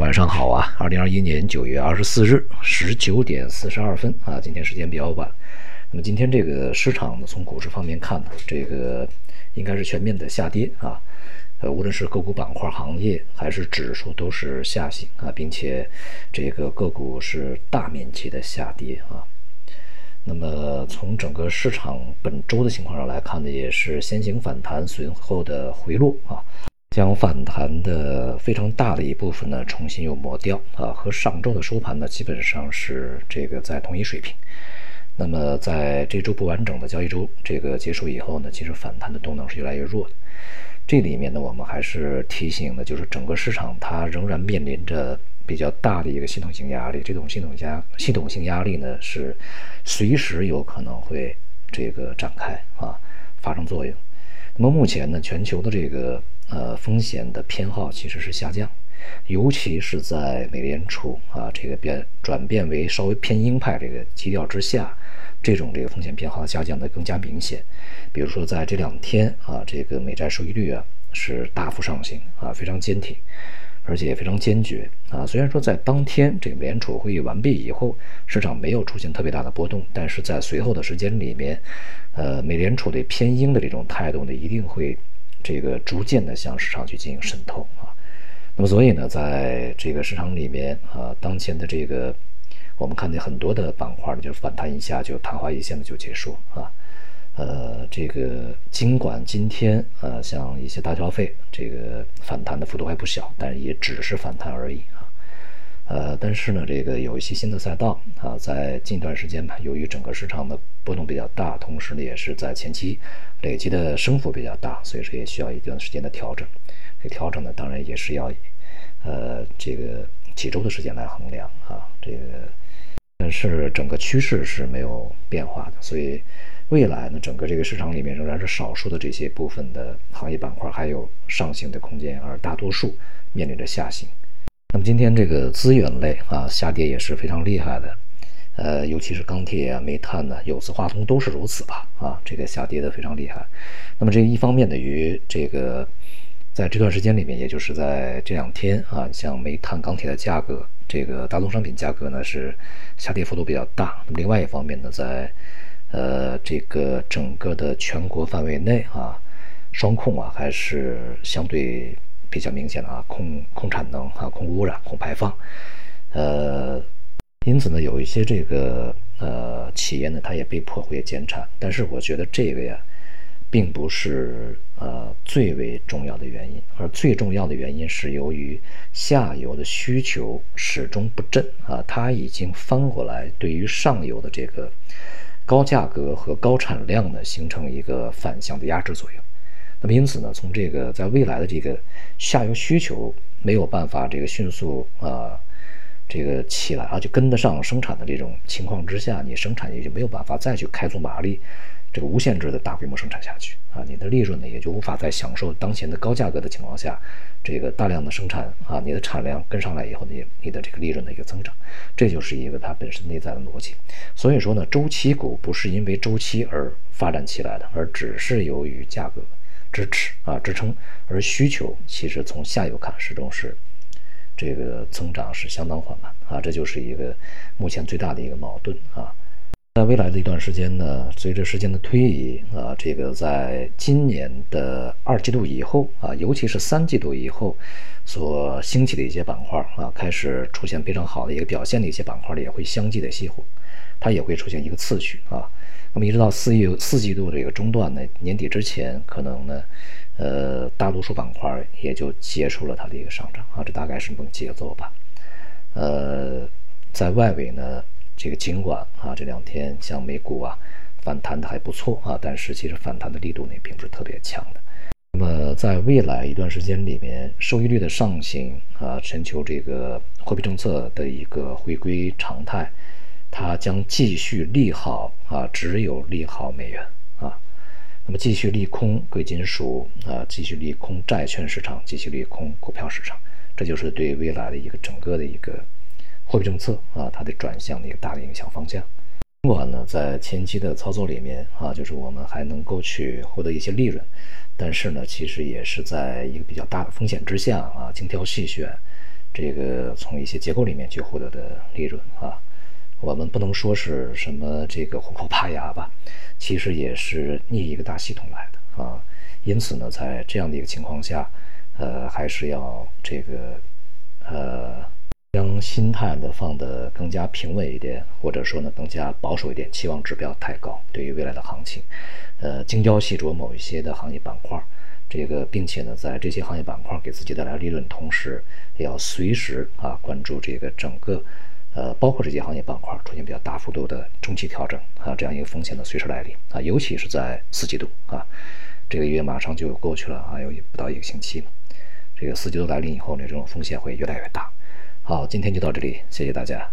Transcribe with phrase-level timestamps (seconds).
[0.00, 0.74] 晚上好啊！
[0.78, 5.30] 二零二一年九月二十四日十九点四十二分啊，今天时间比较晚。
[5.90, 9.06] 那么今天这个市场呢，从股市方面看呢，这个
[9.52, 10.98] 应该是全面的下跌啊。
[11.58, 15.86] 呃，无论是个股板块、行业还是指数，都是下行啊，并且
[16.32, 19.22] 这个个股是大面积的下跌啊。
[20.24, 26.40] 那么从整个市场本周的情况上来看呢，也是先行反弹，随后的回落啊。
[26.90, 34.34] 将反弹的非常大的一部分呢，重新又抹掉啊，和上周的收盘呢，基本上是这个在同一水平。
[35.14, 40.14] 那么在这周不完整的交易周这个结束以后呢，其实反弹的动能是越来越弱的。
[40.84, 45.16] 这里面呢，我们还是提醒的，就是整个市场它仍然面临着
[45.46, 49.36] 比较大的一个系统性压力，这种系统压系统性压力呢，是
[49.84, 51.36] 随时有可能会
[51.70, 52.98] 这个展开啊，
[53.36, 53.94] 发生作用。
[54.56, 56.20] 那么目前呢，全球的这个。
[56.50, 58.68] 呃，风险的偏好其实是下降，
[59.28, 64.92] 尤其是在美联储啊这个变转变为稍微偏鹰派这个基调之下，
[65.40, 67.62] 这种这个风险偏好下降的更加明显。
[68.12, 73.16] 比如说在这两天啊，这个美债收益率啊是大幅上行啊，非常坚挺，
[73.84, 75.24] 而且也非常坚决啊。
[75.24, 81.60] 虽然说在当天这个美联储会议完毕以后，市场没有出现特别大的波动，但是在随后的时间里面，
[82.14, 84.98] 呃，美联储的偏鹰的这种态度呢，一定会。
[85.42, 87.88] 这个逐渐的向市场去进行渗透啊，
[88.56, 92.14] 那么所以呢，在这个市场里面啊，当前的这个
[92.76, 96.70] 我们看见很多的板块呢，就反弹一下就昙花一现的就结束啊，
[97.36, 104.99] 呃，这个尽管今天呃像一些大消费这个反弹的幅度还不小，但也只是反弹而已啊，
[105.90, 112.96] 呃，但是呢，这个有一些新的赛道啊，在近段时间吧，由于整个市场的波动比较大，同时呢，也是在前期。
[113.42, 116.46] 累积的升幅比较大，所以说也需要一段时间的调整。
[117.02, 118.30] 这调整呢，当然也是要，
[119.02, 121.88] 呃，这个几周的时间来衡量啊。
[122.02, 122.18] 这个，
[123.16, 126.22] 但是整个趋势是没有变化的，所以
[126.68, 132.94] 未来呢，整个这个市场里面仍然是少数的这些部分的行业板块还有上行的空间，而大多数
[133.32, 134.06] 面临着下行。
[134.72, 137.96] 那么今天这个资源类啊，下跌也是非常厉害的。
[138.54, 141.88] 呃，尤其是钢铁啊、煤炭呢、有色、化工都是如此吧？
[141.98, 143.44] 啊，这个下跌的非常厉害。
[143.98, 145.86] 那么这一方面呢，与这个
[146.52, 152.54] 在这段时间里面，也就是在这两天啊，像煤炭、钢铁的价格，这个大宗商品价格呢是
[152.96, 154.02] 下跌幅度比较大。
[154.06, 155.28] 那么另外一方面呢，在
[155.90, 159.18] 呃这个整个的全国范围内啊，
[159.72, 161.96] 双控啊还是相对
[162.30, 165.36] 比较明显的啊，控控产能啊，控污染、控排放，
[166.12, 166.82] 呃。
[167.46, 171.42] 因此呢，有一些这个呃企业呢，它也被迫会减产。
[171.58, 172.78] 但是我觉得这个呀，
[173.50, 178.60] 并不是呃最为重要的原因，而最重要的原因是由于
[178.92, 184.70] 下游的需求始终不振啊，它已经翻过来，对于上游的这个
[185.46, 189.24] 高价格和高产量呢，形成一个反向的压制作用。
[189.80, 191.78] 那么因此呢，从这个在未来的这个
[192.18, 195.38] 下游需求没有办法这个迅速啊。
[196.12, 201.38] 这个起来啊，就跟得上生产的这种情况之下，你生产也就没有办法再去开足马力，
[201.92, 207.00] 这个无限制的大规模生产下去啊，你的利润呢也就无法再享受当前的高价格的情况下，
[207.44, 211.54] 这个大量的生产啊，你的产量跟上来以后，你你的这个利润的一个增长，
[211.96, 213.74] 这就是一个它本身内在的逻辑。
[214.16, 219.22] 所以说呢，周期股不是因为周期而发展起来的，而只是由于价格
[219.72, 220.74] 支持啊支撑，
[221.06, 223.56] 而需求其实从下游看始终是。
[224.36, 227.14] 这个增长是相当缓慢啊，这就是一个
[227.58, 229.12] 目前最大的一个矛盾啊。
[229.74, 237.54] 在未来的一段时间呢，随着时间的推移啊，这个在今年的二季度以后啊，尤其是三季度以后
[238.06, 243.44] 所兴起的一些板块啊，开始出现非常好的一个表现的一些板块，也会相继的熄火，
[244.00, 245.46] 它也会出现一个次序啊。
[245.92, 249.62] 那么一直到四季四季度这个中段呢，年底之前可能呢。
[250.16, 254.92] 呃，大多数板块也就结束了它的一个上涨啊，这大概是这么节奏吧。
[255.72, 256.46] 呃，
[256.92, 257.82] 在外围呢，
[258.18, 260.58] 这个尽管啊这两天像美股啊
[261.00, 264.60] 反弹的还不错啊，但是其实反弹的力度呢并不是特别强的。
[265.12, 272.70] 那么在未来一段时间里面，收益率的上行啊，全球这个货币政策的一个回归常态，
[273.30, 276.82] 它将继续利好啊，只有利好美元
[277.18, 277.38] 啊。
[278.06, 283.16] 那么继续利空贵金属啊，继续利空债券市场，继续利空股票市场，
[283.56, 285.64] 这就是对未来的一个整个的一个
[286.24, 288.82] 货币政策啊，它的转向的一个大的影响方向。
[289.42, 294.04] 尽管呢，在前期的操作里面啊，就是我们还能够去获得一些利润，
[294.56, 298.68] 但是呢，其实也是在一个比较大的风险之下啊，精挑细选，
[299.32, 302.36] 这个从一些结构里面去获得的利润啊。
[303.00, 305.90] 我们不能说是什么这个虎口拔牙吧，
[306.38, 309.02] 其实也是逆一个大系统来的啊。
[309.42, 311.28] 因此呢，在这样的一个情况下，
[311.78, 313.58] 呃，还是要这个
[314.26, 314.84] 呃，
[315.32, 321.82] 将心态呢放得更加平稳一点，或者说呢更加保守一点，期望指标太高，对于未来的行情，
[322.38, 324.62] 呃，精雕细琢某一些的行业板块，
[325.08, 328.44] 这个并且呢，在这些行业板块给自己带来利润同时，
[328.76, 331.24] 也要随时啊关注这个整个。
[331.74, 338.26] 呃，包括这些行业板块出现比较大幅度的中期调整啊，这样一个风险的随时来临啊，尤其是在四季度啊，
[338.88, 341.44] 这个月马上就过去了啊，有不到一个星期，
[342.16, 344.50] 这个四季度来临以后呢，这种风险会越来越大。
[345.02, 346.70] 好，今天就到这里，谢谢大家。